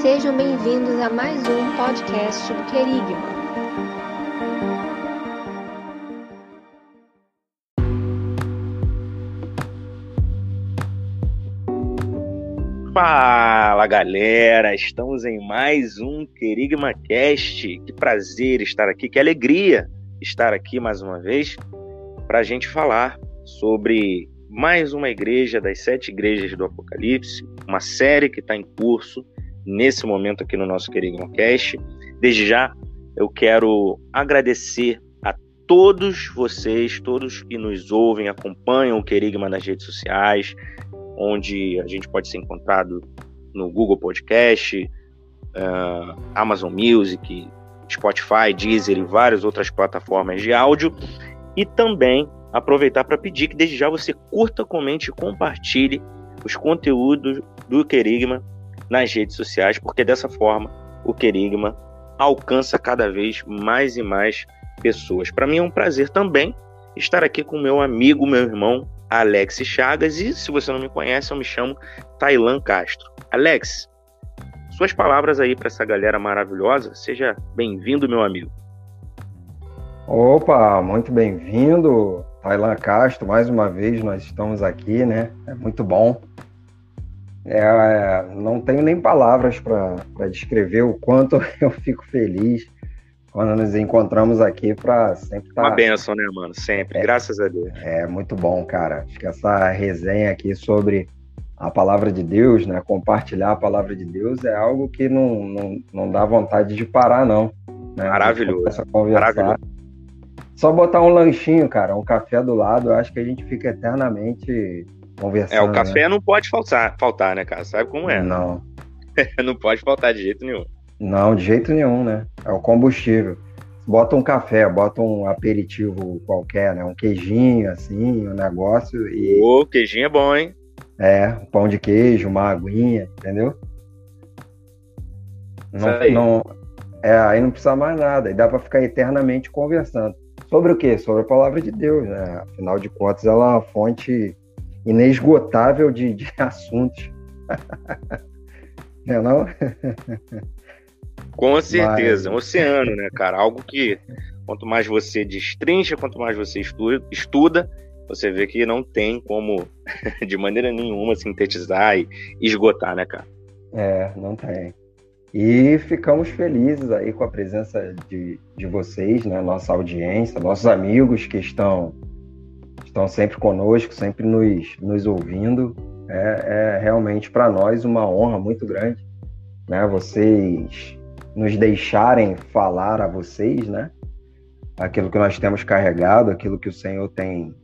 [0.00, 3.44] Sejam bem-vindos a mais um podcast do Querigma.
[12.94, 17.80] Fala galera, estamos em mais um Querigma Cast.
[17.80, 19.90] Que prazer estar aqui, que alegria
[20.22, 21.54] estar aqui mais uma vez
[22.26, 28.30] para a gente falar sobre mais uma igreja das sete igrejas do Apocalipse, uma série
[28.30, 29.26] que está em curso
[29.64, 31.78] nesse momento aqui no nosso querido Cast.
[32.20, 32.72] Desde já,
[33.16, 35.34] eu quero agradecer a
[35.66, 40.54] todos vocês, todos que nos ouvem, acompanham o Querigma nas redes sociais,
[41.16, 43.00] onde a gente pode ser encontrado
[43.54, 44.90] no Google Podcast,
[45.54, 47.48] uh, Amazon Music,
[47.90, 50.94] Spotify, Deezer e várias outras plataformas de áudio.
[51.56, 56.02] E também aproveitar para pedir que desde já você curta, comente e compartilhe
[56.44, 58.42] os conteúdos do Querigma
[58.94, 60.70] nas redes sociais, porque dessa forma
[61.04, 61.76] o Querigma
[62.16, 64.46] alcança cada vez mais e mais
[64.80, 65.32] pessoas.
[65.32, 66.54] Para mim é um prazer também
[66.94, 71.32] estar aqui com meu amigo, meu irmão Alex Chagas e se você não me conhece,
[71.32, 71.76] eu me chamo
[72.20, 73.10] Tailan Castro.
[73.32, 73.88] Alex,
[74.70, 76.94] suas palavras aí para essa galera maravilhosa.
[76.94, 78.50] Seja bem-vindo, meu amigo.
[80.06, 82.24] Opa, muito bem-vindo.
[82.42, 85.32] Tailan Castro, mais uma vez nós estamos aqui, né?
[85.48, 86.20] É muito bom.
[87.44, 92.66] É, não tenho nem palavras para descrever o quanto eu fico feliz
[93.30, 95.62] quando nos encontramos aqui para sempre estar.
[95.62, 95.68] Tá...
[95.68, 96.54] Uma benção, né, mano?
[96.54, 97.68] Sempre, é, graças a Deus.
[97.82, 99.04] É muito bom, cara.
[99.08, 101.08] Acho que essa resenha aqui sobre
[101.56, 102.80] a palavra de Deus, né?
[102.84, 107.26] Compartilhar a palavra de Deus é algo que não, não, não dá vontade de parar,
[107.26, 107.52] não.
[107.96, 108.08] Né?
[108.08, 108.84] Maravilhoso.
[108.92, 109.58] Maravilhoso.
[110.54, 113.70] Só botar um lanchinho, cara, um café do lado, eu acho que a gente fica
[113.70, 114.86] eternamente
[115.18, 115.58] conversando.
[115.58, 116.08] É, o café né?
[116.08, 117.64] não pode faltar, faltar, né, cara?
[117.64, 118.22] Sabe como é?
[118.22, 118.62] Não.
[119.44, 120.64] não pode faltar de jeito nenhum.
[120.98, 122.26] Não, de jeito nenhum, né?
[122.44, 123.36] É o combustível.
[123.86, 126.84] Bota um café, bota um aperitivo qualquer, né?
[126.84, 129.40] Um queijinho, assim, um negócio e.
[129.42, 130.54] Ô, queijinho é bom, hein?
[130.98, 133.58] É, um pão de queijo, uma aguinha, entendeu?
[135.72, 136.12] Não, aí.
[136.12, 136.42] não,
[137.02, 140.14] é, aí não precisa mais nada, aí dá para ficar eternamente conversando.
[140.48, 140.96] Sobre o quê?
[140.96, 142.42] Sobre a palavra de Deus, né?
[142.42, 144.36] Afinal de contas, ela é uma fonte
[144.84, 147.10] inesgotável de, de assuntos.
[149.06, 149.46] não é não?
[151.32, 152.34] Com certeza, Mas...
[152.34, 153.38] um oceano, né, cara?
[153.38, 153.98] Algo que
[154.46, 157.70] quanto mais você destrincha, quanto mais você estuda,
[158.08, 159.66] você vê que não tem como,
[160.26, 162.08] de maneira nenhuma, sintetizar e
[162.40, 163.26] esgotar, né, cara?
[163.72, 164.74] É, não tem.
[165.32, 169.40] E ficamos felizes aí com a presença de, de vocês, né?
[169.40, 171.92] Nossa audiência, nossos amigos que estão,
[172.94, 175.74] estão sempre conosco, sempre nos, nos ouvindo.
[176.08, 179.04] É, é realmente para nós uma honra muito grande,
[179.68, 179.84] né?
[179.86, 180.96] Vocês
[181.34, 183.90] nos deixarem falar a vocês, né?
[184.78, 187.54] Aquilo que nós temos carregado, aquilo que o Senhor tem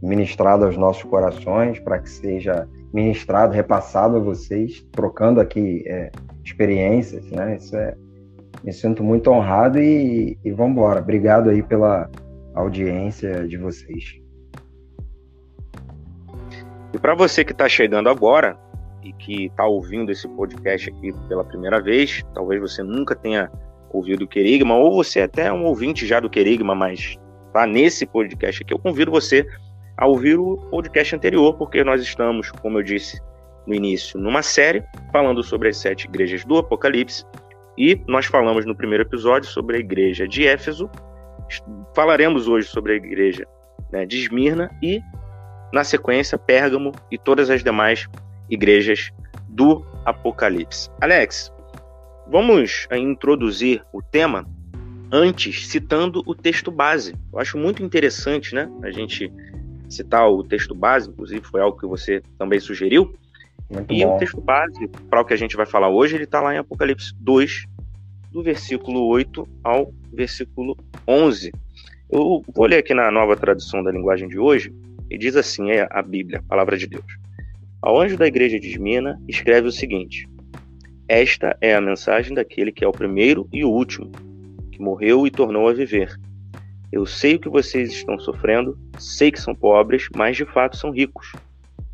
[0.00, 6.12] ministrado aos nossos corações, para que seja ministrado, repassado a vocês, trocando aqui é,
[6.44, 7.56] experiências, né?
[7.56, 7.96] Isso é,
[8.62, 11.00] me sinto muito honrado e, e vamos embora.
[11.00, 12.08] Obrigado aí pela
[12.54, 14.20] audiência de vocês.
[16.92, 18.58] E para você que está chegando agora
[19.02, 23.50] e que está ouvindo esse podcast aqui pela primeira vez, talvez você nunca tenha
[23.92, 27.18] ouvido o Querigma, ou você até é um ouvinte já do Querigma, mas
[27.52, 29.46] tá nesse podcast aqui, eu convido você
[29.96, 33.20] a ouvir o podcast anterior, porque nós estamos, como eu disse
[33.66, 37.24] no início, numa série falando sobre as sete igrejas do Apocalipse.
[37.76, 40.90] E nós falamos no primeiro episódio sobre a igreja de Éfeso.
[41.94, 43.46] Falaremos hoje sobre a igreja
[43.92, 45.00] né, de Esmirna e,
[45.72, 48.08] na sequência, Pérgamo e todas as demais
[48.48, 49.10] igrejas
[49.48, 50.90] do Apocalipse.
[51.00, 51.52] Alex,
[52.28, 54.46] vamos introduzir o tema
[55.12, 57.14] antes citando o texto base.
[57.32, 58.70] Eu acho muito interessante, né?
[58.82, 59.32] A gente
[59.88, 63.14] citar o texto base, inclusive foi algo que você também sugeriu.
[63.68, 64.16] Muito e bom.
[64.16, 66.58] o texto base, para o que a gente vai falar hoje, ele está lá em
[66.58, 67.66] Apocalipse 2,
[68.32, 70.76] do versículo 8 ao versículo
[71.06, 71.52] 11.
[72.10, 74.74] Eu vou ler aqui na nova tradução da linguagem de hoje,
[75.10, 77.18] e diz assim: é a Bíblia, a palavra de Deus.
[77.82, 80.28] Ao anjo da igreja de Esmina, escreve o seguinte:
[81.08, 84.10] Esta é a mensagem daquele que é o primeiro e o último,
[84.70, 86.16] que morreu e tornou a viver
[86.92, 90.90] eu sei o que vocês estão sofrendo, sei que são pobres, mas de fato são
[90.90, 91.32] ricos.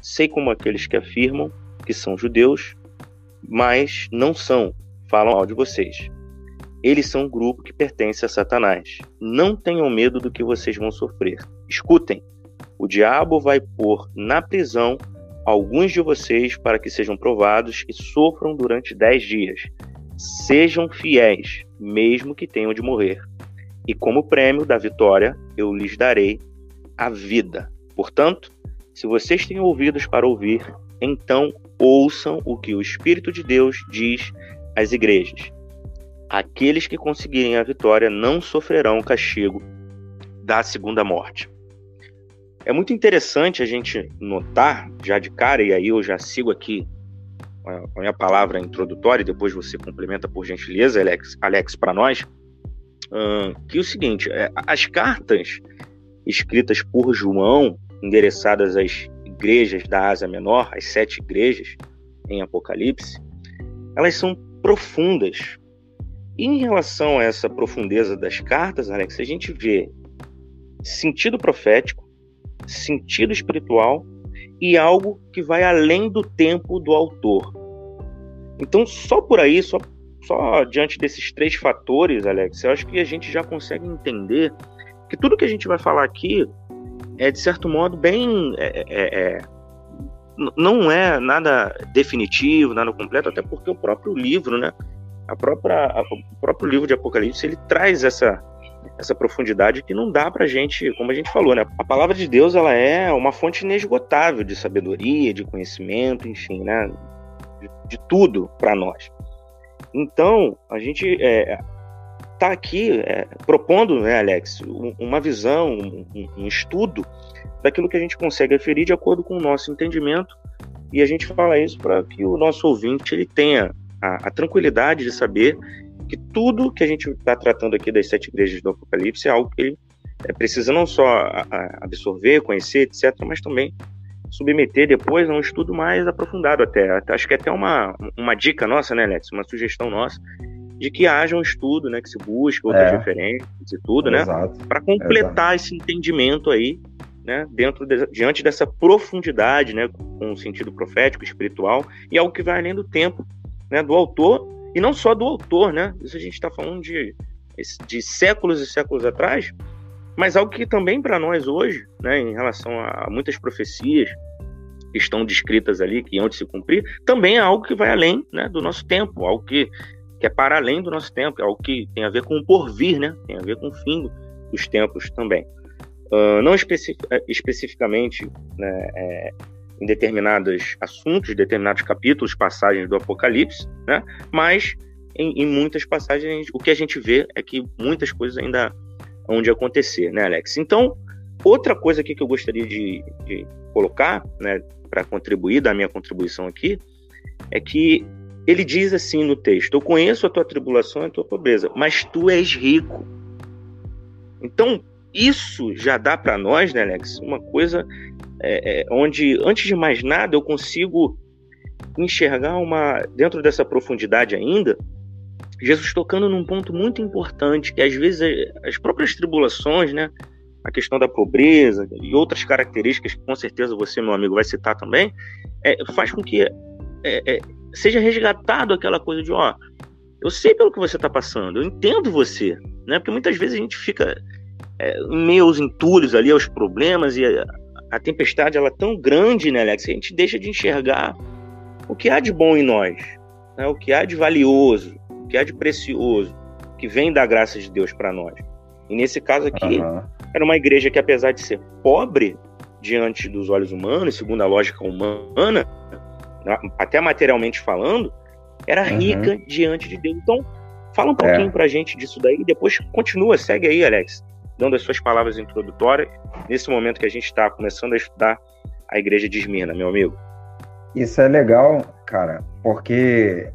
[0.01, 1.53] Sei como aqueles que afirmam
[1.85, 2.75] que são judeus,
[3.47, 4.75] mas não são,
[5.11, 6.09] falam mal de vocês.
[6.83, 8.99] Eles são um grupo que pertence a Satanás.
[9.21, 11.39] Não tenham medo do que vocês vão sofrer.
[11.69, 12.23] Escutem:
[12.78, 14.99] o diabo vai pôr na prisão
[15.44, 19.62] alguns de vocês para que sejam provados e sofram durante dez dias.
[20.19, 23.20] Sejam fiéis, mesmo que tenham de morrer.
[23.87, 26.40] E como prêmio da vitória, eu lhes darei
[26.96, 27.70] a vida.
[27.94, 28.50] Portanto,
[28.93, 34.32] se vocês têm ouvidos para ouvir, então ouçam o que o Espírito de Deus diz
[34.75, 35.52] às igrejas.
[36.29, 39.62] Aqueles que conseguirem a vitória não sofrerão o castigo
[40.43, 41.49] da segunda morte.
[42.67, 46.85] É muito interessante a gente notar, já de cara, e aí eu já sigo aqui
[47.65, 52.27] a minha palavra introdutória, e depois você complementa por gentileza, Alex, Alex para nós,
[53.69, 55.61] que é o seguinte: é, as cartas
[56.27, 61.77] escritas por João, endereçadas às igrejas da Ásia Menor, as sete igrejas
[62.29, 63.21] em Apocalipse,
[63.97, 65.57] elas são profundas.
[66.37, 69.89] E em relação a essa profundeza das cartas, Alex, a gente vê
[70.83, 72.06] sentido profético,
[72.67, 74.05] sentido espiritual
[74.61, 77.53] e algo que vai além do tempo do autor.
[78.59, 79.79] Então, só por aí, só,
[80.23, 84.53] só diante desses três fatores, Alex, eu acho que a gente já consegue entender
[85.09, 86.47] que tudo que a gente vai falar aqui
[87.19, 88.55] é, de certo modo, bem.
[88.59, 89.43] É, é, é,
[90.57, 94.73] não é nada definitivo, nada completo, até porque o próprio livro, né?
[95.29, 98.43] A própria, a, o próprio livro de Apocalipse ele traz essa,
[98.99, 101.65] essa profundidade que não dá para gente, como a gente falou, né?
[101.79, 106.91] A palavra de Deus ela é uma fonte inesgotável de sabedoria, de conhecimento, enfim, né?
[107.61, 109.11] De, de tudo para nós.
[109.94, 111.59] Então a gente é,
[112.37, 114.61] está aqui é, propondo, né, Alex,
[114.99, 117.05] uma visão, um, um, estudo
[117.62, 120.37] daquilo que a gente consegue aferir de acordo com o nosso entendimento
[120.93, 125.05] e a gente fala isso para que o nosso ouvinte ele tenha a, a, tranquilidade
[125.05, 125.59] de saber
[126.06, 129.50] que tudo que a gente está tratando aqui das sete igrejas do Apocalipse é algo
[129.50, 129.79] que ele
[130.25, 131.31] é, precisa não só
[131.81, 133.75] absorver, conhecer, etc., mas também
[134.31, 137.03] submeter depois a um estudo mais aprofundado até.
[137.08, 139.31] Acho que é até uma, uma dica nossa, né, Alex?
[139.32, 140.20] Uma sugestão nossa
[140.79, 142.97] de que haja um estudo, né, que se busque outras é.
[142.99, 144.25] referências e tudo, né,
[144.69, 145.55] para completar Exato.
[145.55, 146.79] esse entendimento aí,
[147.25, 149.88] né, dentro de, diante dessa profundidade, né,
[150.19, 153.26] com o sentido profético, espiritual e algo que vai além do tempo,
[153.70, 157.14] né, do autor e não só do autor, né, isso a gente está falando de
[157.87, 159.50] de séculos e séculos atrás,
[160.14, 164.11] mas algo que também para nós hoje, né, em relação a muitas profecias
[164.93, 168.26] que estão descritas ali, que hão de se cumprir, também é algo que vai além
[168.31, 169.70] né, do nosso tempo, algo que
[170.19, 172.44] que é para além do nosso tempo, é algo que tem a ver com o
[172.44, 173.14] porvir, né?
[173.26, 174.11] Tem a ver com o fim
[174.50, 175.46] dos tempos também.
[176.11, 178.26] Uh, não especific, é, especificamente
[178.56, 179.31] né, é,
[179.81, 184.02] em determinados assuntos, determinados capítulos, passagens do Apocalipse, né?
[184.32, 184.75] Mas
[185.14, 188.75] em, em, muitas passagens o que a gente vê é que muitas coisas ainda
[189.28, 190.56] hão de acontecer, né, Alex?
[190.56, 190.96] Então,
[191.43, 196.46] outra coisa aqui que eu gostaria de, de colocar, né, para contribuir, da minha contribuição
[196.46, 196.79] aqui,
[197.50, 198.06] é que
[198.46, 202.05] ele diz assim no texto: Eu conheço a tua tribulação e a tua pobreza, mas
[202.05, 203.06] tu és rico.
[204.40, 204.82] Então,
[205.12, 207.87] isso já dá para nós, né, Alex, uma coisa
[208.43, 211.19] é, é, onde, antes de mais nada, eu consigo
[211.99, 214.77] enxergar uma, dentro dessa profundidade ainda,
[215.61, 220.11] Jesus tocando num ponto muito importante, que às vezes é, as próprias tribulações, né,
[220.65, 224.77] a questão da pobreza e outras características que com certeza você, meu amigo, vai citar
[224.77, 225.12] também,
[225.65, 226.51] é, faz com que é,
[227.05, 227.39] é,
[227.72, 229.55] seja resgatado aquela coisa de, ó,
[230.22, 232.99] eu sei pelo que você está passando, eu entendo você, né?
[232.99, 234.20] Porque muitas vezes a gente fica
[234.79, 237.25] é, meio aos entulhos ali, aos problemas, e
[237.96, 239.88] a, a, tempestade ela é tão grande, né, Alex?
[239.88, 241.15] A gente deixa de enxergar
[241.88, 242.96] o que há de bom em nós,
[243.56, 243.67] né?
[243.67, 246.34] o que há de valioso, o que há de precioso,
[246.79, 248.34] que vem da graça de Deus para nós.
[248.88, 250.03] E nesse caso aqui, uhum.
[250.34, 252.36] era uma igreja que, apesar de ser pobre
[252.81, 255.67] diante dos olhos humanos, segundo a lógica humana,
[256.79, 258.12] até materialmente falando,
[258.67, 258.98] era uhum.
[258.98, 260.17] rica diante de Deus.
[260.22, 260.44] Então,
[260.94, 261.50] fala um pouquinho é.
[261.50, 264.24] pra gente disso daí e depois continua, segue aí, Alex,
[264.58, 266.08] dando as suas palavras introdutórias,
[266.48, 268.39] nesse momento que a gente está começando a estudar
[268.89, 270.17] a igreja de Esmirna, meu amigo.
[270.94, 273.51] Isso é legal, cara, porque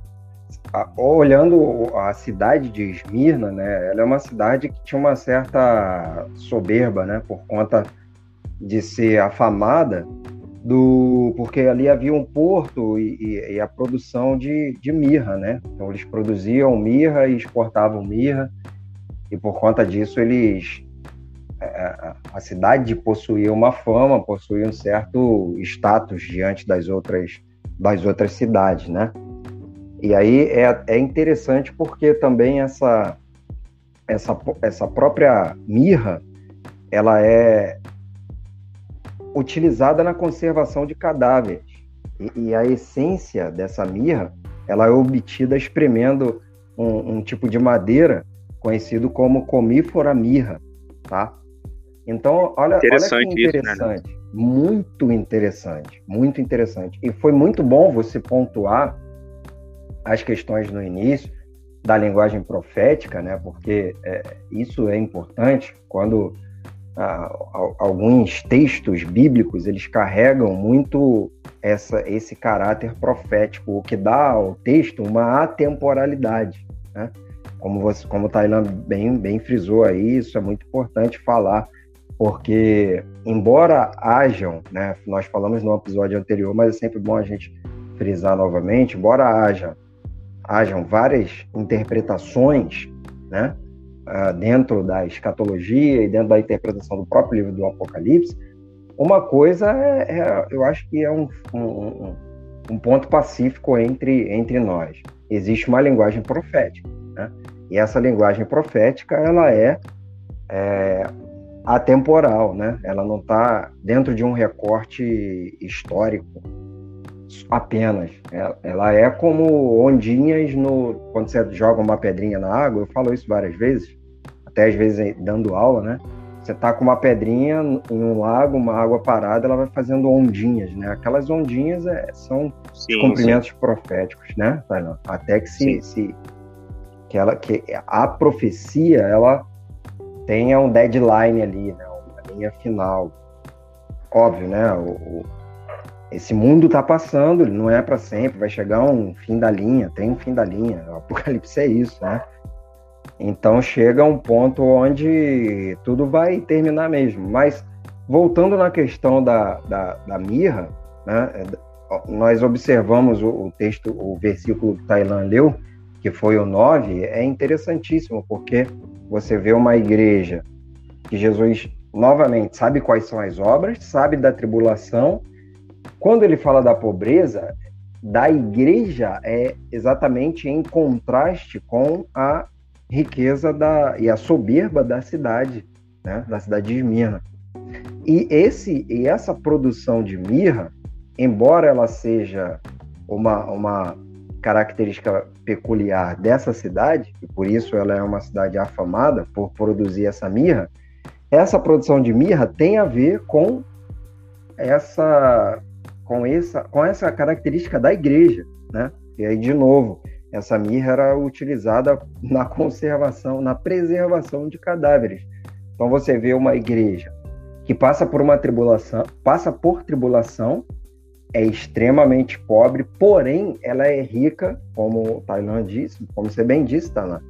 [0.97, 7.05] olhando a cidade de Esmirna, né, ela é uma cidade que tinha uma certa soberba,
[7.05, 7.83] né, por conta
[8.59, 10.05] de ser afamada
[10.63, 15.59] do porque ali havia um porto e, e, e, a produção de, de mirra, né?
[15.73, 18.51] Então eles produziam mirra e exportavam mirra
[19.31, 20.83] e por conta disso eles
[21.61, 27.41] a, é, é, a cidade possuía uma fama, possuía um certo status diante das outras
[27.79, 29.11] das outras cidades, né?
[30.01, 33.17] E aí é, é interessante porque também essa
[34.07, 36.21] essa essa própria mirra
[36.91, 37.79] ela é
[39.33, 41.63] utilizada na conservação de cadáveres.
[42.19, 44.33] E, e, a essência dessa mirra,
[44.67, 46.41] ela é obtida espremendo
[46.77, 48.25] um, um tipo de madeira
[48.59, 50.61] conhecido como comífora mirra,
[51.03, 51.33] tá?
[52.07, 54.07] Então, olha, interessante olha que interessante.
[54.07, 54.21] Isso, né?
[54.33, 56.99] Muito interessante, muito interessante.
[57.03, 58.97] E foi muito bom você pontuar
[60.05, 61.29] as questões no início
[61.83, 63.39] da linguagem profética, né?
[63.43, 66.33] Porque é, isso é importante quando
[66.95, 67.33] ah,
[67.79, 71.31] alguns textos bíblicos eles carregam muito
[71.61, 77.11] essa, esse caráter profético, o que dá ao texto uma atemporalidade, né?
[77.59, 81.67] Como você, como o Tailan bem, bem frisou aí, isso é muito importante falar,
[82.21, 84.95] porque embora hajam, né?
[85.07, 87.51] Nós falamos no episódio anterior, mas é sempre bom a gente
[87.97, 89.75] frisar novamente, embora haja
[90.43, 92.87] hajam várias interpretações,
[93.27, 93.55] né,
[94.07, 98.37] uh, dentro da escatologia e dentro da interpretação do próprio livro do Apocalipse,
[98.95, 102.15] uma coisa é, é eu acho que é um, um,
[102.69, 105.01] um, ponto pacífico entre, entre nós.
[105.27, 107.31] Existe uma linguagem profética, né?
[107.71, 109.79] E essa linguagem profética, ela é,
[110.47, 111.03] é
[111.65, 112.79] atemporal, né?
[112.83, 116.41] Ela não está dentro de um recorte histórico,
[117.49, 118.11] apenas.
[118.63, 122.83] Ela é como ondinhas no quando você joga uma pedrinha na água.
[122.83, 123.95] Eu falo isso várias vezes,
[124.45, 125.97] até às vezes dando aula, né?
[126.41, 130.73] Você tá com uma pedrinha em um lago, uma água parada, ela vai fazendo ondinhas,
[130.75, 130.87] né?
[130.87, 133.55] Aquelas ondinhas é, são sim, cumprimentos sim.
[133.59, 134.63] proféticos, né?
[135.07, 136.15] Até que se, se
[137.07, 139.45] que ela que a profecia ela
[140.31, 141.85] tenha um deadline ali, né?
[141.85, 143.11] Uma linha final.
[144.09, 144.71] Óbvio, né?
[144.71, 145.25] O,
[146.09, 150.09] esse mundo está passando, não é para sempre, vai chegar um fim da linha, tem
[150.09, 150.85] um fim da linha.
[150.87, 152.21] O Apocalipse é isso, né?
[153.19, 157.29] Então chega um ponto onde tudo vai terminar mesmo.
[157.29, 157.65] Mas
[158.07, 160.69] voltando na questão da, da, da mirra,
[161.05, 161.29] né,
[162.07, 165.55] nós observamos o, o, texto, o versículo que Tailan leu,
[166.01, 168.65] que foi o 9, é interessantíssimo, porque
[169.11, 170.41] você vê uma igreja
[171.09, 175.21] que Jesus, novamente, sabe quais são as obras, sabe da tribulação,
[175.99, 177.53] quando ele fala da pobreza,
[178.01, 182.47] da igreja é exatamente em contraste com a
[182.89, 185.65] riqueza da, e a soberba da cidade,
[186.05, 187.21] né, da cidade de Esmirna.
[188.05, 190.71] E, esse, e essa produção de mirra,
[191.17, 192.61] embora ela seja
[193.05, 193.97] uma, uma
[194.41, 200.29] característica peculiar dessa cidade, e por isso ela é uma cidade afamada por produzir essa
[200.29, 200.69] mirra,
[201.29, 203.63] essa produção de mirra tem a ver com
[204.57, 205.61] essa
[206.03, 208.91] com essa, com essa característica da igreja, né?
[209.17, 215.25] E aí, de novo, essa mirra era utilizada na conservação, na preservação de cadáveres.
[215.73, 217.13] Então você vê uma igreja
[217.63, 220.65] que passa por uma tribulação, passa por tribulação,
[221.33, 226.91] é extremamente pobre, porém ela é rica, como o Tailan disse, como você bem disse,
[226.91, 227.21] Tailan,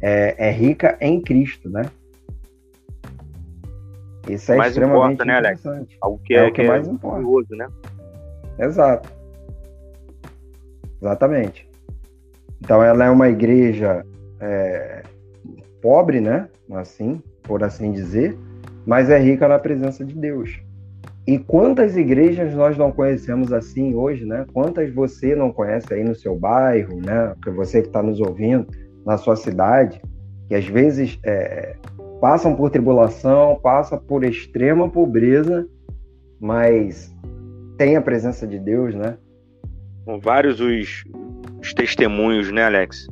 [0.00, 1.82] é, é rica em Cristo, né?
[4.28, 5.62] Isso é mais extremamente importa, né, Alex?
[6.00, 7.56] Algo que é, é o que, que é mais importa.
[7.56, 7.68] né?
[8.58, 9.08] Exato.
[11.00, 11.68] Exatamente.
[12.62, 14.04] Então ela é uma igreja
[14.40, 15.02] é,
[15.80, 16.48] pobre, né?
[16.72, 18.36] Assim, por assim dizer,
[18.86, 20.60] mas é rica na presença de Deus.
[21.26, 24.46] E quantas igrejas nós não conhecemos assim hoje, né?
[24.52, 27.34] Quantas você não conhece aí no seu bairro, né?
[27.42, 28.66] Que você que está nos ouvindo
[29.04, 30.00] na sua cidade,
[30.48, 31.76] que às vezes é,
[32.20, 35.66] passam por tribulação, passam por extrema pobreza,
[36.40, 37.14] mas
[37.76, 39.16] tem a presença de Deus, né?
[40.04, 41.04] São vários os,
[41.60, 43.06] os testemunhos, né, Alex?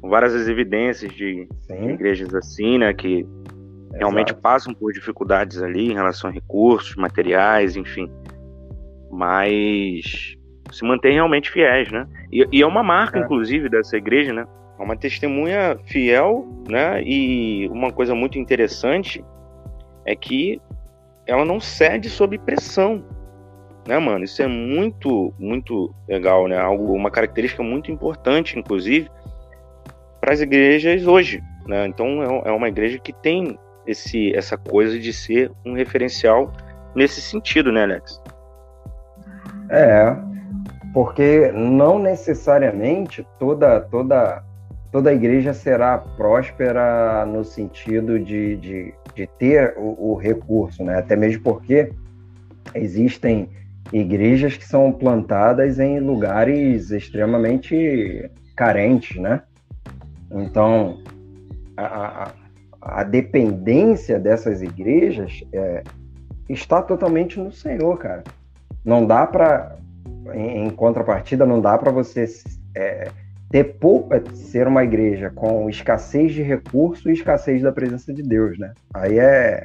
[0.00, 3.26] São várias as evidências de, de igrejas assim, né, que
[3.92, 3.98] Exato.
[3.98, 8.10] realmente passam por dificuldades ali em relação a recursos, materiais, enfim.
[9.10, 10.36] Mas
[10.70, 12.06] se mantém realmente fiéis, né?
[12.30, 13.22] E, e é uma marca, é.
[13.22, 14.46] inclusive, dessa igreja, né?
[14.78, 17.02] É uma testemunha fiel, né?
[17.04, 19.24] E uma coisa muito interessante
[20.04, 20.60] é que
[21.26, 23.04] ela não cede sob pressão
[23.86, 24.24] né, mano?
[24.24, 26.58] Isso é muito, muito legal, né?
[26.58, 29.10] Algo, uma característica muito importante, inclusive,
[30.20, 31.86] para as igrejas hoje, né?
[31.86, 36.52] Então é, é uma igreja que tem esse, essa coisa de ser um referencial
[36.94, 38.20] nesse sentido, né, Alex?
[39.70, 40.14] É,
[40.92, 44.42] porque não necessariamente toda toda
[44.90, 50.98] toda igreja será próspera no sentido de, de, de ter o, o recurso, né?
[50.98, 51.90] Até mesmo porque
[52.74, 53.48] existem
[53.90, 59.42] igrejas que são plantadas em lugares extremamente carentes, né?
[60.30, 61.02] Então,
[61.76, 61.84] a,
[62.24, 62.32] a,
[62.82, 65.82] a dependência dessas igrejas é,
[66.48, 68.24] está totalmente no Senhor, cara.
[68.84, 69.76] Não dá para
[70.34, 72.26] em, em contrapartida, não dá para você
[72.74, 73.08] é,
[73.50, 73.76] ter
[74.34, 78.72] ser uma igreja com escassez de recurso e escassez da presença de Deus, né?
[78.94, 79.64] Aí é,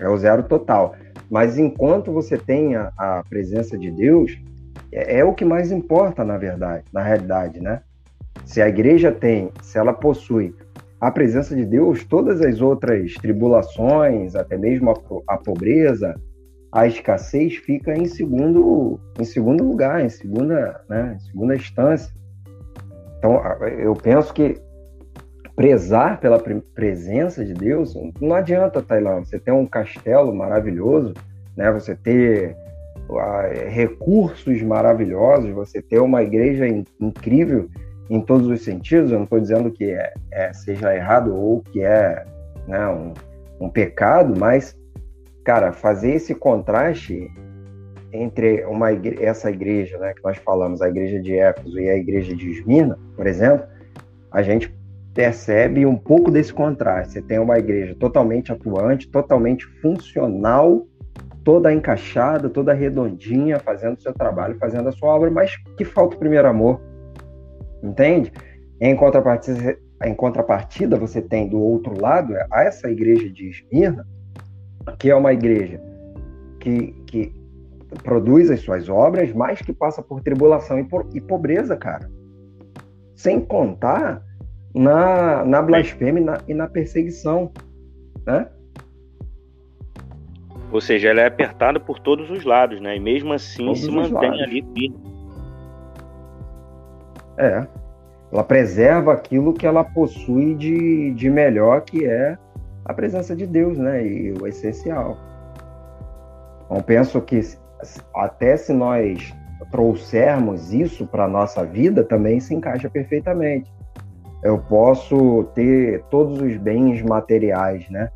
[0.00, 0.94] é o zero total.
[1.30, 4.38] Mas enquanto você tenha a presença de Deus,
[4.92, 7.80] é, é o que mais importa, na verdade, na realidade, né?
[8.44, 10.54] Se a igreja tem, se ela possui
[11.02, 16.14] a presença de Deus, todas as outras tribulações, até mesmo a, a pobreza,
[16.70, 22.14] a escassez fica em segundo, em segundo lugar, em segunda, né, em segunda instância.
[23.18, 23.34] Então,
[23.80, 24.54] eu penso que
[25.56, 26.38] prezar pela
[26.72, 31.14] presença de Deus não adianta, Tailã, você ter um castelo maravilhoso,
[31.56, 32.56] né, você ter
[33.08, 37.68] uh, recursos maravilhosos, você ter uma igreja in incrível
[38.10, 39.10] em todos os sentidos.
[39.10, 42.24] Eu não estou dizendo que é, é, seja errado ou que é
[42.66, 43.12] né, um,
[43.60, 44.76] um pecado, mas
[45.44, 47.30] cara, fazer esse contraste
[48.12, 48.90] entre uma
[49.20, 52.98] essa igreja, né, que nós falamos, a igreja de Éfeso e a igreja de Esmina,
[53.16, 53.66] por exemplo,
[54.30, 54.74] a gente
[55.14, 57.14] percebe um pouco desse contraste.
[57.14, 60.86] Você tem uma igreja totalmente atuante, totalmente funcional,
[61.44, 66.16] toda encaixada, toda redondinha, fazendo o seu trabalho, fazendo a sua obra, mas que falta
[66.16, 66.80] o primeiro amor.
[67.82, 68.32] Entende?
[68.80, 74.06] Em contrapartida, em contrapartida, você tem do outro lado essa igreja de Esmirna,
[74.98, 75.80] que é uma igreja
[76.58, 77.32] que, que
[78.02, 82.10] produz as suas obras, mas que passa por tribulação e, por, e pobreza, cara.
[83.14, 84.22] Sem contar
[84.74, 87.52] na, na blasfêmia e na, e na perseguição,
[88.26, 88.48] né?
[90.72, 92.96] Ou seja, ela é apertada por todos os lados, né?
[92.96, 94.42] E mesmo assim todos se mantém lados.
[94.42, 95.11] ali firme.
[97.36, 97.66] É.
[98.32, 102.38] Ela preserva aquilo que ela possui de, de melhor, que é
[102.84, 104.04] a presença de Deus, né?
[104.06, 105.18] E o essencial.
[106.64, 107.40] Então, penso que
[108.14, 109.34] até se nós
[109.70, 113.72] trouxermos isso para a nossa vida, também se encaixa perfeitamente.
[114.42, 118.10] Eu posso ter todos os bens materiais, né?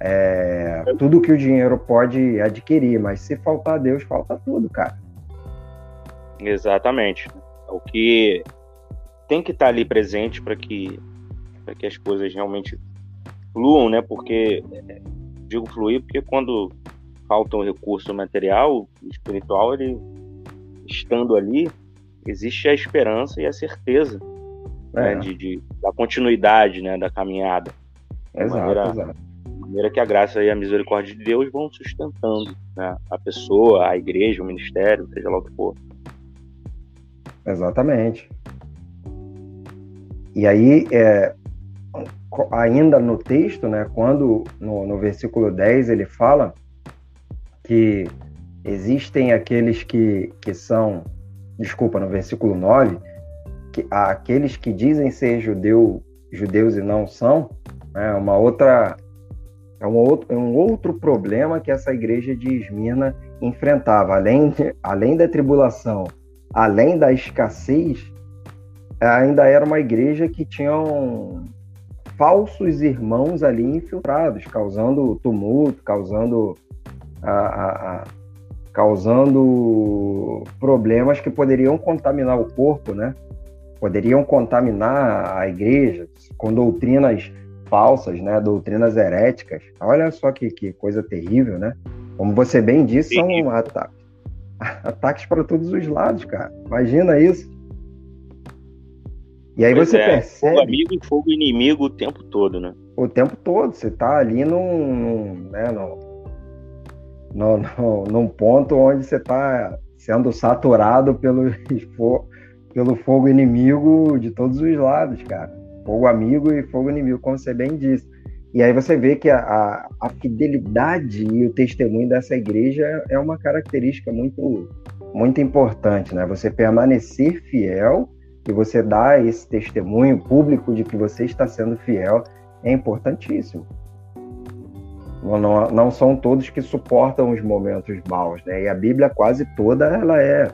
[0.00, 4.98] É, tudo que o dinheiro pode adquirir, mas se faltar Deus, falta tudo, cara.
[6.40, 7.28] Exatamente.
[7.68, 8.42] O que
[9.32, 11.00] tem que estar ali presente para que,
[11.78, 12.78] que as coisas realmente
[13.50, 14.02] fluam, né?
[14.02, 14.62] Porque
[15.48, 16.70] digo fluir porque quando
[17.26, 19.98] falta um recurso material, espiritual, ele
[20.86, 21.70] estando ali,
[22.26, 24.20] existe a esperança e a certeza
[24.92, 25.12] né?
[25.12, 25.14] é.
[25.14, 25.20] né?
[25.22, 26.98] de, de, da continuidade né?
[26.98, 27.72] da caminhada.
[28.34, 29.18] Exato, maneira, exato.
[29.60, 32.98] maneira que a graça e a misericórdia de Deus vão sustentando né?
[33.10, 35.74] a pessoa, a igreja, o ministério, seja lá o que for.
[37.46, 38.28] Exatamente.
[40.34, 41.34] E aí, é,
[42.50, 46.54] ainda no texto, né, quando no, no versículo 10 ele fala
[47.64, 48.06] que
[48.64, 51.04] existem aqueles que, que são,
[51.58, 52.98] desculpa, no versículo 9,
[53.72, 57.50] que, aqueles que dizem ser judeu, judeus e não são,
[57.94, 58.96] é uma outra
[59.80, 65.16] é um outro, é um outro problema que essa igreja de Esmirna enfrentava, além, além
[65.16, 66.04] da tribulação,
[66.54, 68.11] além da escassez,
[69.08, 71.44] ainda era uma igreja que tinha um,
[72.16, 76.56] falsos irmãos ali infiltrados, causando tumulto, causando,
[77.22, 78.04] a, a, a,
[78.72, 83.14] causando problemas que poderiam contaminar o corpo, né?
[83.80, 87.32] Poderiam contaminar a igreja com doutrinas
[87.66, 88.40] falsas, né?
[88.40, 89.62] Doutrinas heréticas.
[89.80, 91.72] Olha só que, que coisa terrível, né?
[92.16, 93.96] Como você bem disse, são ataques,
[94.84, 96.52] ataques para todos os lados, cara.
[96.66, 97.50] Imagina isso.
[99.56, 100.40] E aí pois você é, percebe.
[100.40, 102.74] Fogo amigo e fogo inimigo o tempo todo, né?
[102.96, 103.74] O tempo todo.
[103.74, 104.94] Você tá ali num.
[104.94, 105.64] num né,
[107.34, 111.50] num, num, num ponto onde você tá sendo saturado pelo,
[112.74, 115.52] pelo fogo inimigo de todos os lados, cara.
[115.84, 118.06] Fogo amigo e fogo inimigo, como você bem disse.
[118.54, 123.18] E aí você vê que a, a, a fidelidade e o testemunho dessa igreja é
[123.18, 124.68] uma característica muito,
[125.14, 126.26] muito importante, né?
[126.26, 128.08] Você permanecer fiel
[128.44, 132.24] que você dá esse testemunho público de que você está sendo fiel
[132.62, 133.66] é importantíssimo.
[135.22, 138.62] Não, não, não, são todos que suportam os momentos maus, né?
[138.62, 140.48] E a Bíblia quase toda ela é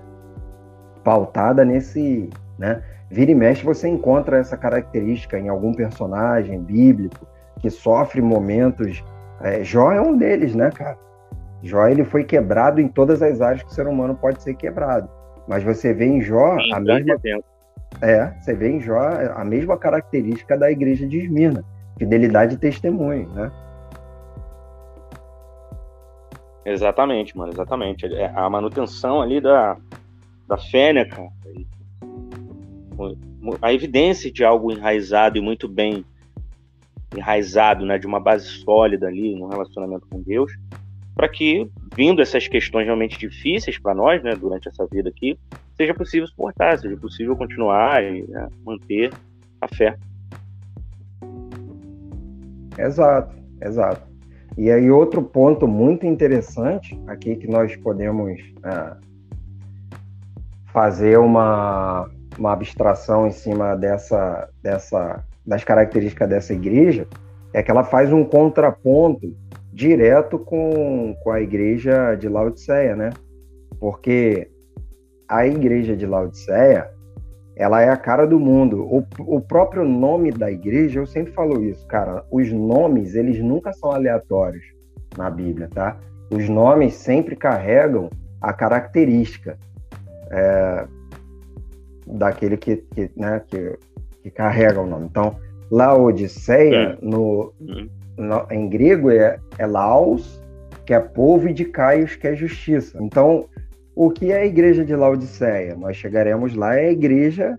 [1.02, 2.82] pautada nesse, né?
[3.10, 7.26] Vira e mexe você encontra essa característica em algum personagem bíblico
[7.60, 9.02] que sofre momentos.
[9.40, 10.98] É, Jó é um deles, né, cara?
[11.62, 15.08] Jó ele foi quebrado em todas as áreas que o ser humano pode ser quebrado.
[15.48, 17.44] Mas você vê em Jó Sim, a mesma, tempo.
[18.00, 18.98] É, você vê em Jó
[19.34, 21.64] a mesma característica da igreja de Esmirna,
[21.98, 23.50] fidelidade e testemunho, né?
[26.64, 28.06] Exatamente, mano, exatamente.
[28.06, 29.76] É, a manutenção ali da,
[30.46, 31.28] da fé, né, cara?
[33.62, 36.04] A evidência de algo enraizado e muito bem
[37.16, 40.52] enraizado, né, de uma base sólida ali no relacionamento com Deus,
[41.18, 45.36] para que, vindo essas questões realmente difíceis para nós, né, durante essa vida aqui,
[45.76, 49.12] seja possível suportar, seja possível continuar e né, manter
[49.60, 49.98] a fé.
[52.78, 54.06] Exato, exato.
[54.56, 58.96] E aí outro ponto muito interessante aqui que nós podemos é,
[60.72, 67.08] fazer uma, uma abstração em cima dessa, dessa das características dessa igreja
[67.52, 69.34] é que ela faz um contraponto
[69.72, 73.10] direto com, com a igreja de Laodiceia, né?
[73.78, 74.50] Porque
[75.28, 76.90] a igreja de Laodiceia,
[77.56, 78.82] ela é a cara do mundo.
[78.84, 83.72] O, o próprio nome da igreja, eu sempre falo isso, cara, os nomes, eles nunca
[83.72, 84.64] são aleatórios
[85.16, 85.96] na Bíblia, tá?
[86.30, 89.58] Os nomes sempre carregam a característica
[90.30, 90.86] é,
[92.06, 93.78] daquele que, que, né, que
[94.28, 95.06] que carrega o nome.
[95.06, 95.36] Então,
[95.70, 97.10] Laodiceia, hum.
[97.10, 97.66] no, hum.
[97.66, 97.90] no,
[98.50, 100.42] em grego, é, é Laos,
[100.84, 102.98] que é povo, e de Caios, que é justiça.
[103.00, 103.46] Então,
[103.94, 105.74] o que é a igreja de Laodiceia?
[105.74, 107.58] Nós chegaremos lá, é a igreja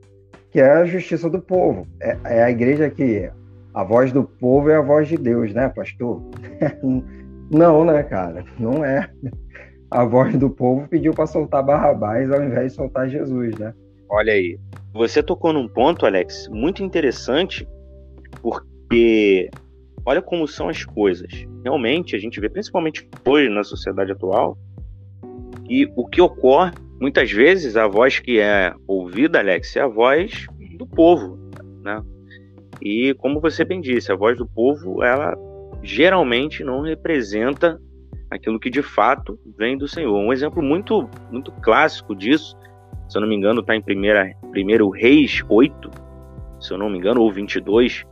[0.52, 1.88] que é a justiça do povo.
[2.02, 3.30] É, é a igreja que
[3.74, 6.22] a voz do povo é a voz de Deus, né, pastor?
[7.52, 8.44] Não, né, cara?
[8.60, 9.10] Não é.
[9.92, 13.74] A voz do povo pediu para soltar Barrabás ao invés de soltar Jesus, né?
[14.10, 14.60] Olha aí.
[14.94, 17.68] Você tocou num ponto, Alex, muito interessante,
[18.42, 19.50] porque
[20.06, 21.32] olha como são as coisas.
[21.64, 24.58] Realmente, a gente vê, principalmente hoje na sociedade atual,
[25.70, 30.48] e o que ocorre, muitas vezes, a voz que é ouvida, Alex, é a voz
[30.78, 31.38] do povo,
[31.84, 32.02] né?
[32.82, 35.38] E como você bem disse, a voz do povo, ela
[35.84, 37.80] geralmente não representa
[38.32, 40.18] aquilo que de fato vem do Senhor.
[40.18, 42.56] Um exemplo muito, muito clássico disso
[43.10, 45.90] se eu não me engano, está em primeira, primeiro Reis 8,
[46.62, 48.06] se eu não me engano, ou 22,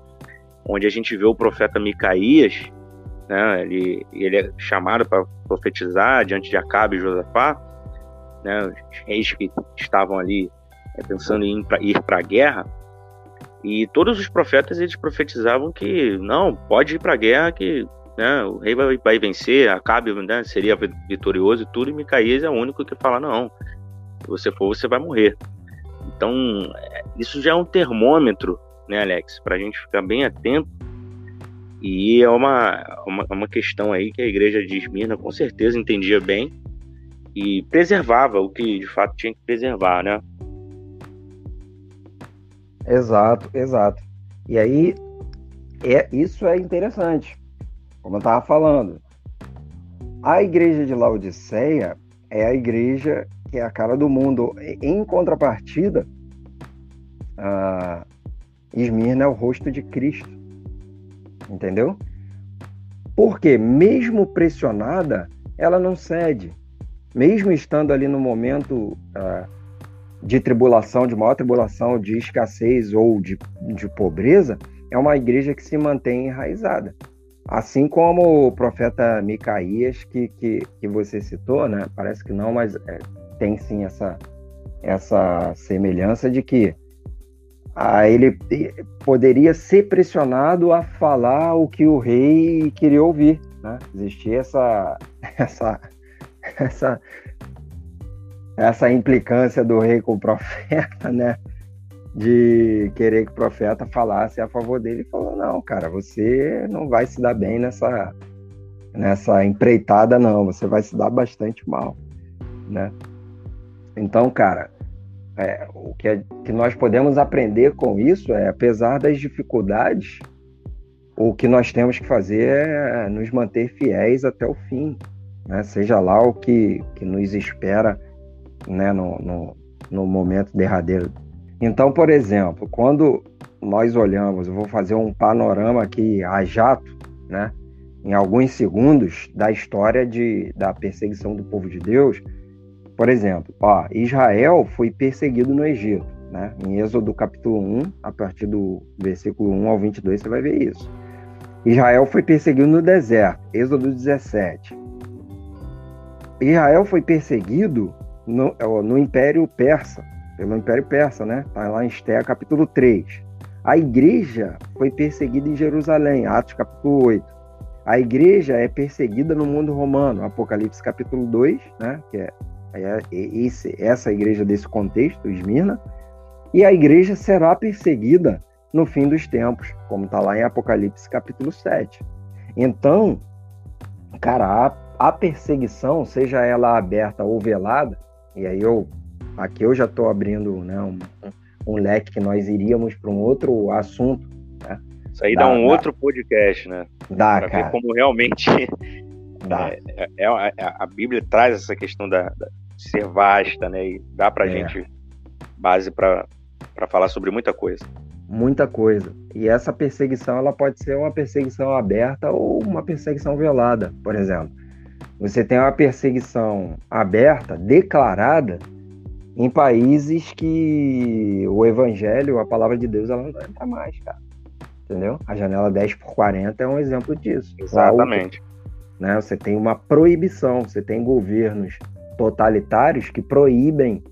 [0.68, 2.70] onde a gente vê o profeta Micaías,
[3.30, 7.60] né, ele, ele é chamado para profetizar diante de Acabe e Josafá,
[8.44, 10.52] né, os reis que estavam ali
[10.98, 12.66] é, pensando em ir para a guerra,
[13.64, 17.86] e todos os profetas eles profetizavam que não, pode ir para a guerra que
[18.18, 20.78] né, o rei vai, vai vencer, Acabe né, seria
[21.08, 23.52] vitorioso e tudo, e Micaías é o único que fala não,
[24.22, 25.36] se você for, você vai morrer.
[26.16, 26.34] Então,
[26.76, 30.68] é, isso já é um termômetro, né, Alex, para a gente ficar bem atento.
[31.82, 36.20] E é uma, uma, uma questão aí que a igreja de Esmirna com certeza entendia
[36.20, 36.52] bem
[37.36, 40.20] e preservava o que de fato tinha que preservar, né?
[42.88, 44.02] Exato, exato.
[44.50, 44.96] E aí,
[45.84, 47.38] é, isso é interessante.
[48.02, 49.00] Como eu estava falando,
[50.24, 51.96] a igreja de Laodiceia
[52.30, 54.56] é a igreja que é a cara do mundo.
[54.82, 56.08] Em contrapartida,
[57.38, 58.06] a
[58.74, 60.30] Esmirna é o rosto de Cristo.
[61.50, 61.98] Entendeu?
[63.16, 66.54] Porque, mesmo pressionada, ela não cede.
[67.16, 69.48] Mesmo estando ali no momento uh,
[70.22, 73.38] de tribulação, de maior tribulação, de escassez ou de,
[73.76, 74.58] de pobreza,
[74.92, 76.96] é uma igreja que se mantém enraizada.
[77.48, 81.86] Assim como o profeta Micaías, que, que, que você citou, né?
[81.96, 83.00] Parece que não, mas é,
[83.40, 84.18] tem sim essa,
[84.84, 86.76] essa semelhança de que
[87.80, 88.32] ah, ele
[89.06, 93.40] poderia ser pressionado a falar o que o rei queria ouvir.
[93.62, 93.78] Né?
[93.94, 94.98] Existia essa,
[95.38, 95.80] essa,
[96.58, 97.02] essa,
[98.58, 101.38] essa implicância do rei com o profeta, né?
[102.16, 105.02] de querer que o profeta falasse a favor dele.
[105.02, 108.12] Ele falou: não, cara, você não vai se dar bem nessa,
[108.92, 110.46] nessa empreitada, não.
[110.46, 111.96] Você vai se dar bastante mal,
[112.68, 112.92] né?
[113.96, 114.72] Então, cara,
[115.38, 120.20] é, o que, é, que nós podemos aprender com isso é, apesar das dificuldades,
[121.16, 124.98] o que nós temos que fazer é nos manter fiéis até o fim,
[125.48, 125.64] né?
[125.64, 128.00] seja lá o que, que nos espera
[128.68, 129.58] né, no, no,
[129.90, 131.12] no momento derradeiro.
[131.62, 133.24] Então, por exemplo, quando
[133.62, 136.98] nós olhamos, eu vou fazer um panorama aqui a jato,
[137.28, 137.52] né,
[138.04, 142.22] em alguns segundos da história de, da perseguição do povo de Deus,
[142.98, 146.06] por exemplo, ó, Israel foi perseguido no Egito.
[146.32, 146.52] Né?
[146.66, 150.92] Em Êxodo capítulo 1, a partir do versículo 1 ao 22, você vai ver isso.
[151.64, 154.76] Israel foi perseguido no deserto, Êxodo 17.
[156.42, 157.94] Israel foi perseguido
[158.26, 160.04] no, no Império Persa,
[160.36, 161.44] pelo Império Persa, né?
[161.48, 163.06] Está lá em Esté, capítulo 3.
[163.64, 167.26] A igreja foi perseguida em Jerusalém, Atos capítulo 8.
[167.86, 172.02] A igreja é perseguida no mundo romano, Apocalipse capítulo 2, né?
[172.12, 172.30] Que é
[173.12, 175.80] esse, essa igreja desse contexto, Esmirna,
[176.54, 181.52] e a igreja será perseguida no fim dos tempos, como está lá em Apocalipse capítulo
[181.52, 182.04] 7.
[182.56, 183.20] Então,
[184.20, 187.98] cara, a, a, perseguição, seja ela aberta ou velada,
[188.36, 188.88] e aí eu
[189.36, 190.98] aqui eu já estou abrindo né, um,
[191.66, 194.28] um, leque que nós iríamos para um outro assunto.
[194.68, 194.80] Né?
[195.12, 196.86] Isso aí dá, dá um dá, outro podcast, né?
[197.10, 197.64] Dá, pra cara.
[197.64, 198.50] Ver como realmente
[199.48, 199.70] dá.
[199.70, 199.80] É,
[200.18, 203.88] é, é, é, a Bíblia traz essa questão da, da ser vasta, né?
[203.88, 204.50] E dá para é.
[204.50, 204.86] gente
[205.58, 206.28] base para
[206.90, 207.86] falar sobre muita coisa
[208.28, 209.12] muita coisa.
[209.34, 214.52] E essa perseguição ela pode ser uma perseguição aberta ou uma perseguição velada, por exemplo.
[215.20, 218.60] Você tem uma perseguição aberta, declarada,
[219.36, 224.18] em países que o evangelho, a palavra de Deus, ela não entra mais, cara.
[224.86, 225.20] Entendeu?
[225.28, 227.56] A janela 10 por 40 é um exemplo disso.
[227.60, 228.42] Exatamente.
[229.00, 229.16] Né?
[229.16, 231.78] Você tem uma proibição, você tem governos
[232.18, 234.04] totalitários que proíbem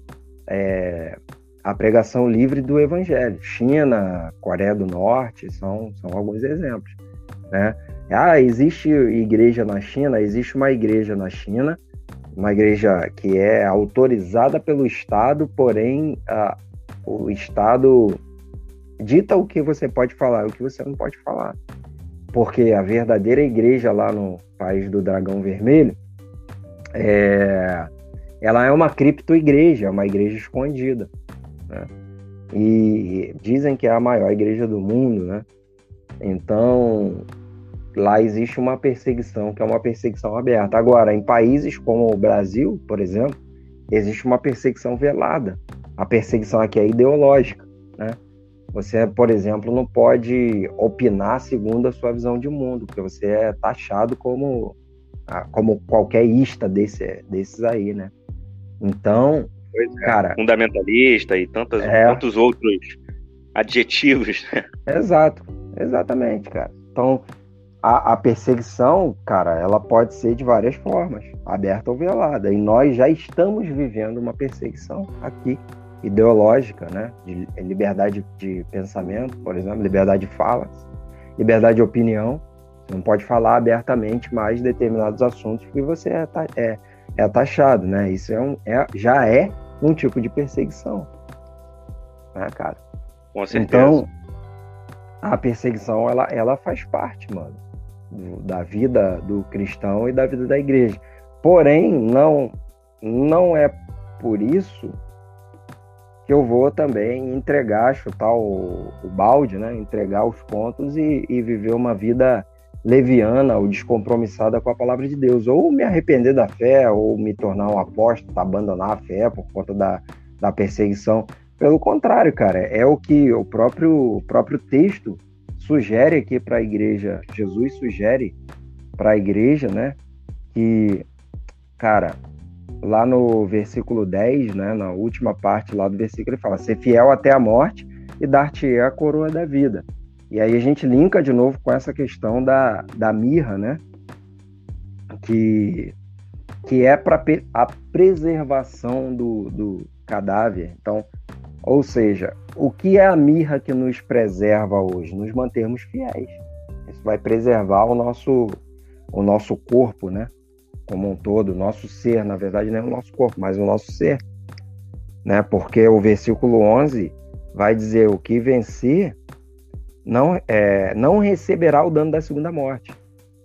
[0.47, 1.17] é,
[1.63, 3.41] a pregação livre do evangelho.
[3.41, 6.95] China, Coreia do Norte são, são alguns exemplos.
[7.51, 7.75] Né?
[8.11, 11.79] Ah, existe igreja na China, existe uma igreja na China,
[12.35, 16.57] uma igreja que é autorizada pelo Estado, porém a,
[17.05, 18.15] o Estado
[19.01, 21.55] dita o que você pode falar e o que você não pode falar.
[22.35, 25.95] Porque a verdadeira igreja lá no país do Dragão Vermelho,
[26.93, 27.87] é,
[28.41, 31.09] ela é uma cripto-igreja, uma igreja escondida.
[31.69, 31.87] Né?
[32.53, 35.45] E dizem que é a maior igreja do mundo, né?
[36.19, 37.21] Então,
[37.95, 40.77] lá existe uma perseguição, que é uma perseguição aberta.
[40.77, 43.39] Agora, em países como o Brasil, por exemplo,
[43.89, 45.57] existe uma perseguição velada.
[45.95, 47.65] A perseguição aqui é ideológica,
[47.97, 48.11] né?
[48.75, 53.53] Você, por exemplo, não pode opinar segundo a sua visão de mundo, porque você é
[53.53, 54.75] taxado como,
[55.25, 58.11] ah, como qualquer ista desse, desses aí, né?
[58.81, 62.05] Então, Pois é, cara, fundamentalista e tantos, é...
[62.05, 62.97] tantos outros
[63.53, 64.45] adjetivos.
[64.53, 64.65] Né?
[64.97, 65.41] Exato,
[65.79, 66.69] exatamente, cara.
[66.91, 67.21] Então,
[67.81, 72.51] a, a, perseguição, cara, ela pode ser de várias formas, aberta ou velada.
[72.51, 75.57] E nós já estamos vivendo uma perseguição aqui,
[76.03, 77.11] ideológica, né?
[77.25, 80.67] De liberdade de pensamento, por exemplo, liberdade de fala,
[81.37, 82.41] liberdade de opinião.
[82.85, 86.77] Você não pode falar abertamente mais determinados assuntos porque você é, é,
[87.17, 88.11] é taxado, né?
[88.11, 89.49] Isso é um, é, já é
[89.81, 91.07] um tipo de perseguição.
[92.35, 92.77] Né, cara?
[93.33, 93.83] Com certeza.
[93.83, 94.07] Então,
[95.21, 97.55] a perseguição, ela, ela faz parte, mano,
[98.11, 100.99] do, da vida do cristão e da vida da igreja.
[101.41, 102.51] Porém, não,
[103.01, 103.73] não é
[104.19, 104.91] por isso
[106.25, 109.75] que eu vou também entregar, chutar o, o balde, né?
[109.75, 112.45] Entregar os pontos e, e viver uma vida
[112.83, 117.33] leviana ou descompromissada com a palavra de Deus, ou me arrepender da fé, ou me
[117.33, 120.01] tornar um apóstolo, abandonar a fé por conta da,
[120.39, 121.25] da perseguição.
[121.57, 125.17] Pelo contrário, cara, é o que o próprio, o próprio texto
[125.57, 128.35] sugere aqui para a igreja, Jesus sugere
[128.95, 129.95] para a igreja, né,
[130.53, 131.05] que,
[131.77, 132.13] cara,
[132.81, 137.11] lá no versículo 10, né, na última parte lá do versículo, ele fala: ser fiel
[137.11, 137.87] até a morte
[138.19, 139.83] e dar-te a coroa da vida.
[140.29, 143.77] E aí a gente linka de novo com essa questão da, da mirra, né?
[145.21, 145.93] Que,
[146.67, 147.23] que é para
[147.53, 150.75] a preservação do, do cadáver.
[150.79, 151.05] Então,
[151.63, 155.15] ou seja, o que é a mirra que nos preserva hoje?
[155.15, 156.29] Nos mantermos fiéis.
[156.89, 158.47] Isso vai preservar o nosso,
[159.11, 160.29] o nosso corpo, né?
[160.87, 163.65] Como um todo, o nosso ser, na verdade, não é o nosso corpo, mas o
[163.65, 164.17] nosso ser.
[165.23, 165.41] Né?
[165.41, 167.11] Porque o versículo 11
[167.53, 169.17] vai dizer: o que vencer
[170.05, 172.93] não, é, não receberá o dano da segunda morte.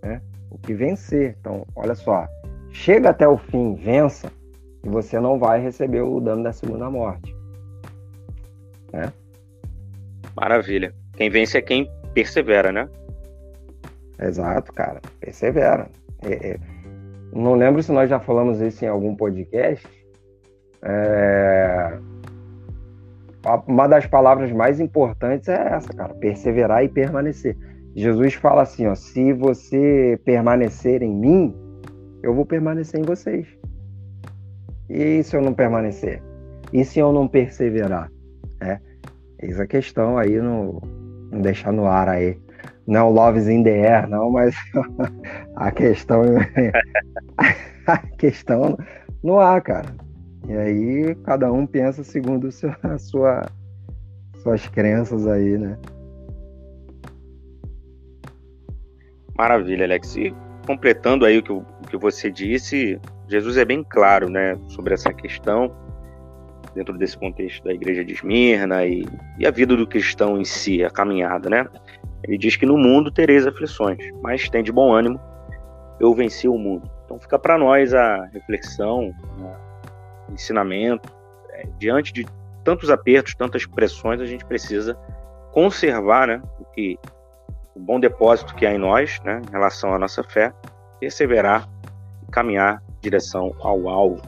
[0.03, 0.21] Né?
[0.51, 1.37] O que vencer.
[1.41, 2.27] Então, olha só,
[2.71, 4.31] chega até o fim, vença,
[4.85, 7.35] e você não vai receber o dano da segunda morte.
[8.93, 9.13] Né?
[10.37, 10.95] Maravilha.
[11.15, 12.89] Quem vence é quem persevera, né?
[14.21, 15.01] Exato, cara.
[15.21, 15.89] Persevera.
[16.23, 16.59] É, é,
[17.33, 19.87] não lembro se nós já falamos isso em algum podcast.
[20.83, 21.99] É,
[23.67, 27.57] uma das palavras mais importantes é essa, cara, perseverar e permanecer.
[27.95, 31.55] Jesus fala assim, ó, se você permanecer em mim,
[32.23, 33.47] eu vou permanecer em vocês.
[34.89, 36.23] E se eu não permanecer?
[36.73, 38.11] E se eu não perseverar?
[38.61, 38.79] É,
[39.41, 40.81] eis a questão aí, no,
[41.41, 42.39] deixar no ar aí.
[42.91, 44.53] Não loves in the air, não, mas
[45.55, 46.23] a questão
[47.87, 48.77] a questão
[49.23, 49.95] no ar, cara.
[50.49, 52.49] E aí cada um pensa segundo
[52.83, 53.47] a sua,
[54.43, 55.79] suas crenças aí, né?
[59.39, 60.17] Maravilha, Alex.
[60.17, 60.35] E
[60.67, 65.13] completando aí o que, o que você disse, Jesus é bem claro, né, sobre essa
[65.15, 65.73] questão
[66.75, 69.07] dentro desse contexto da igreja de Esmirna e,
[69.39, 71.67] e a vida do cristão em si, a caminhada, né?
[72.23, 75.21] Ele diz que no mundo tereis aflições, mas tem de bom ânimo,
[75.99, 76.91] eu venci o mundo.
[77.05, 79.57] Então fica para nós a reflexão, né,
[80.29, 81.09] o ensinamento,
[81.53, 82.27] é, diante de
[82.65, 84.95] tantos apertos, tantas pressões, a gente precisa
[85.53, 86.99] conservar, né, o que
[87.75, 90.53] o bom depósito que há em nós, né, em relação à nossa fé,
[90.99, 91.69] perseverar
[92.23, 94.23] e caminhar em direção ao alvo.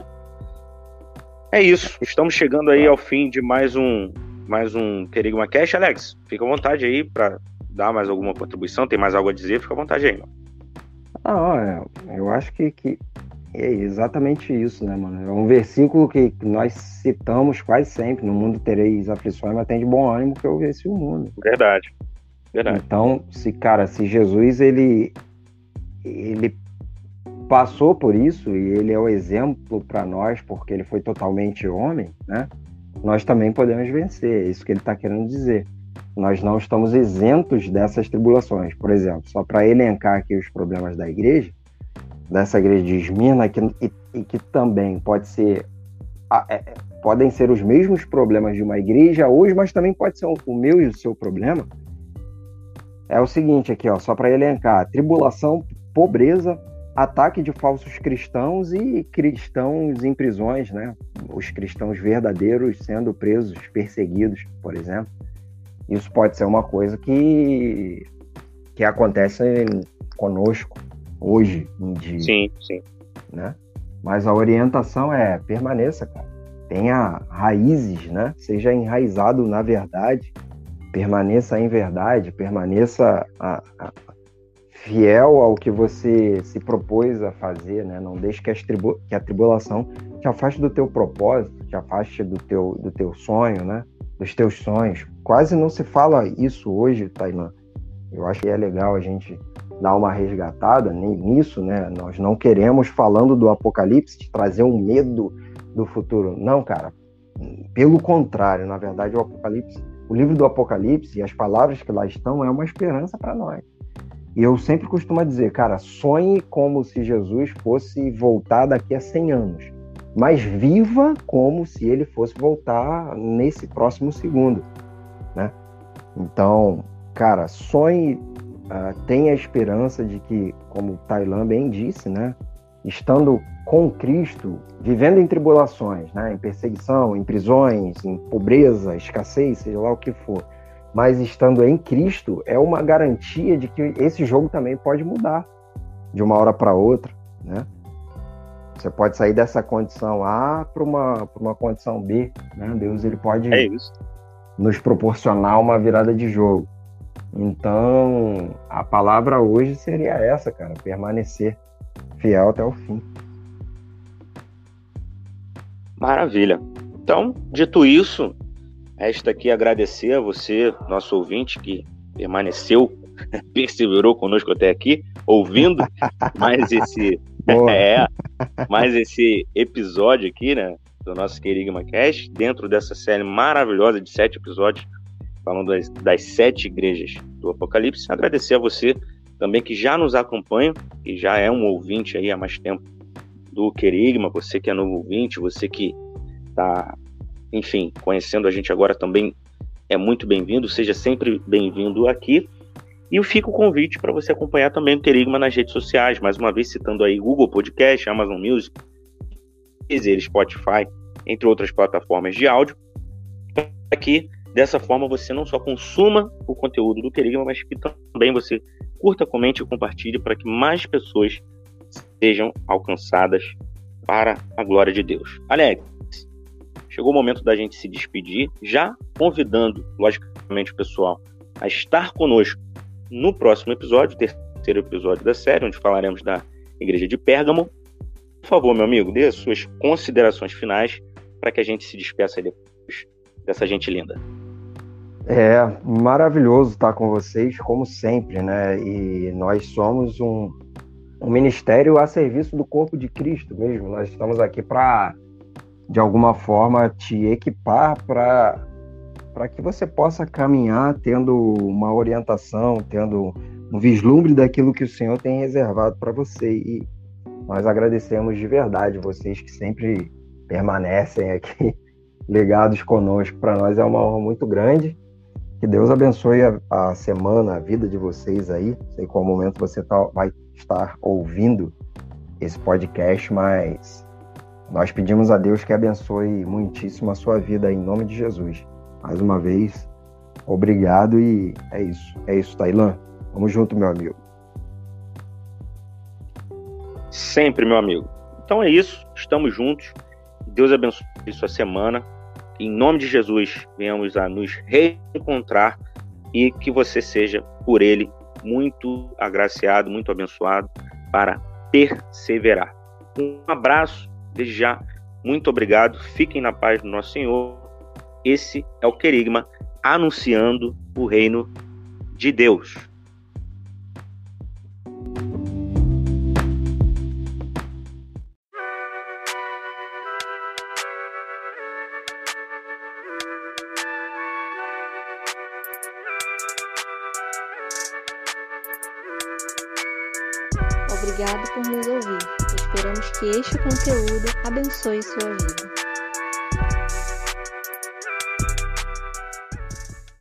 [1.53, 1.99] É isso.
[2.01, 4.11] Estamos chegando aí ao fim de mais um
[4.49, 5.75] mais um Querigma Cash.
[5.75, 7.39] Alex, fica à vontade aí para
[7.75, 8.87] dar mais alguma contribuição.
[8.87, 9.61] Tem mais algo a dizer?
[9.61, 10.33] Fica à vontade aí, mano.
[11.25, 12.99] Ah, eu acho que, que
[13.55, 15.23] é exatamente isso, né, mano?
[15.23, 18.27] É um versículo que nós citamos quase sempre.
[18.27, 21.33] No mundo tereis aflições, mas tem de bom ânimo que eu venci o mundo.
[21.43, 21.95] Verdade.
[22.53, 22.83] Verdade.
[22.85, 25.13] Então, se, cara, se Jesus, ele,
[26.05, 26.57] ele
[27.49, 32.11] passou por isso e ele é o exemplo para nós porque ele foi totalmente homem,
[32.27, 32.49] né?
[33.03, 34.47] Nós também podemos vencer.
[34.47, 35.67] É isso que ele está querendo dizer.
[36.17, 38.75] Nós não estamos isentos dessas tribulações.
[38.75, 41.51] Por exemplo, só para elencar aqui os problemas da igreja,
[42.31, 45.67] dessa igreja de Esmirna, que, e, e que também pode ser,
[46.49, 46.63] é,
[47.03, 50.81] podem ser os mesmos problemas de uma igreja hoje, mas também pode ser o meu
[50.81, 51.67] e o seu problema.
[53.09, 56.59] É o seguinte aqui, ó, só para elencar: tribulação, pobreza,
[56.95, 60.95] ataque de falsos cristãos e cristãos em prisões, né?
[61.29, 65.11] Os cristãos verdadeiros sendo presos, perseguidos, por exemplo.
[65.89, 68.07] Isso pode ser uma coisa que
[68.75, 69.67] que acontece
[70.17, 70.79] conosco
[71.21, 72.21] hoje em dia.
[72.21, 72.83] Sim, sim.
[73.33, 73.55] Né?
[74.03, 76.27] Mas a orientação é permaneça, cara.
[76.69, 78.35] Tenha raízes, né?
[78.39, 80.33] Seja enraizado na verdade,
[80.91, 83.93] permaneça em verdade, permaneça a, a,
[84.71, 88.01] fiel ao que você se propôs a fazer, né?
[88.01, 89.89] Não deixe que, que, a tribulação
[90.21, 93.85] te afaste do teu propósito, te afaste do teu, do teu sonho, né?
[94.23, 95.05] Dos teus sonhos.
[95.25, 97.53] Quase não se fala isso hoje, Tailã.
[98.13, 99.37] Eu acho que é legal a gente
[99.81, 101.91] dar uma resgatada nisso, né?
[101.91, 105.33] Nós não queremos, falando do apocalipse, trazer um medo
[105.75, 106.37] do futuro.
[106.39, 106.93] Não, cara.
[107.75, 112.07] Pelo contrário, na verdade, o apocalipse, o livro do apocalipse e as palavras que lá
[112.07, 113.65] estão é uma esperança para nós.
[114.37, 119.33] E eu sempre costumo dizer, cara, sonhe como se Jesus fosse voltar daqui a 100
[119.33, 119.73] anos,
[120.15, 124.63] mas viva como se ele fosse voltar nesse próximo segundo,
[125.35, 125.51] né?
[126.17, 132.35] Então, cara, sonhe, uh, tenha a esperança de que, como Tailã bem disse, né?
[132.85, 136.35] Estando com Cristo, vivendo em tribulações, né?
[136.35, 140.45] Em perseguição, em prisões, em pobreza, escassez, seja lá o que for
[140.95, 145.47] mas estando em Cristo é uma garantia de que esse jogo também pode mudar
[146.13, 147.67] de uma hora para outra, né?
[148.83, 152.75] Você pode sair dessa condição A para uma, uma condição B, né?
[152.77, 153.69] Deus ele pode é
[154.59, 156.67] nos proporcionar uma virada de jogo.
[157.33, 161.57] Então, a palavra hoje seria essa, cara, permanecer
[162.17, 163.01] fiel até o fim.
[166.01, 166.61] Maravilha.
[166.97, 168.35] Então, dito isso,
[168.99, 171.85] Resta aqui agradecer a você, nosso ouvinte, que
[172.17, 172.93] permaneceu,
[173.55, 175.85] perseverou conosco até aqui, ouvindo
[176.37, 178.07] mais esse, é,
[178.69, 180.77] mais esse episódio aqui, né?
[181.05, 184.87] Do nosso Querigma Cast, dentro dessa série maravilhosa de sete episódios,
[185.45, 188.07] falando das, das sete igrejas do Apocalipse.
[188.09, 188.95] Agradecer a você
[189.39, 192.83] também que já nos acompanha, que já é um ouvinte aí há mais tempo
[193.53, 195.93] do Querigma, você que é novo ouvinte, você que
[196.49, 196.97] está
[197.53, 199.35] enfim, conhecendo a gente agora também
[199.89, 202.49] é muito bem-vindo, seja sempre bem-vindo aqui.
[203.13, 206.51] E fica o convite para você acompanhar também o Querigma nas redes sociais, mais uma
[206.51, 208.75] vez citando aí Google Podcast, Amazon Music,
[209.87, 210.89] Deezer, Spotify,
[211.27, 212.75] entre outras plataformas de áudio,
[214.01, 217.77] que dessa forma você não só consuma o conteúdo do Querigma, mas que
[218.15, 218.63] também você
[218.99, 221.39] curta, comente e compartilhe para que mais pessoas
[222.19, 223.45] sejam alcançadas
[224.07, 225.39] para a glória de Deus.
[225.51, 225.85] Alex,
[226.89, 231.21] chegou o momento da gente se despedir, já convidando, logicamente, o pessoal
[231.61, 232.59] a estar conosco
[233.13, 236.41] no próximo episódio, terceiro episódio da série, onde falaremos da
[236.81, 237.69] Igreja de Pérgamo.
[238.41, 240.99] Por favor, meu amigo, dê as suas considerações finais
[241.39, 243.07] para que a gente se despeça depois
[243.45, 244.19] dessa gente linda.
[245.27, 248.81] É maravilhoso estar com vocês, como sempre, né?
[248.81, 250.51] E nós somos um,
[251.21, 253.91] um ministério a serviço do corpo de Cristo mesmo.
[253.91, 255.15] Nós estamos aqui para
[255.89, 258.67] de alguma forma te equipar para
[259.33, 263.35] para que você possa caminhar tendo uma orientação, tendo
[263.73, 266.53] um vislumbre daquilo que o Senhor tem reservado para você.
[266.53, 266.87] E,
[267.47, 270.13] Nós agradecemos de verdade vocês que sempre
[270.47, 271.75] permanecem aqui
[272.29, 273.39] ligados conosco.
[273.39, 274.97] Para nós é uma honra muito grande.
[275.59, 278.77] Que Deus abençoe a, a semana, a vida de vocês aí.
[278.95, 281.73] Sei qual momento você tá, vai estar ouvindo
[282.41, 284.07] esse podcast, mas
[284.71, 288.67] nós pedimos a Deus que abençoe muitíssimo a sua vida em nome de Jesus.
[289.03, 289.89] Mais uma vez,
[290.47, 292.19] obrigado e é isso.
[292.27, 292.97] É isso, Tailã.
[293.33, 294.15] Vamos junto, meu amigo.
[297.11, 298.09] Sempre, meu amigo.
[298.45, 299.07] Então é isso.
[299.15, 299.93] Estamos juntos.
[300.47, 302.05] Deus abençoe sua semana.
[302.61, 305.79] Em nome de Jesus, venhamos a nos reencontrar
[306.33, 308.11] e que você seja, por Ele,
[308.45, 310.71] muito agraciado, muito abençoado
[311.11, 311.39] para
[311.71, 312.75] perseverar.
[313.19, 314.81] Um abraço Desde já,
[315.23, 315.99] muito obrigado.
[315.99, 317.57] Fiquem na paz do nosso Senhor.
[318.25, 319.47] Esse é o Querigma
[319.83, 321.51] anunciando o reino
[322.17, 322.77] de Deus.
[341.03, 342.19] Obrigado por nos ouvir.
[342.57, 345.62] Esperamos que este conteúdo abençoe sua vida.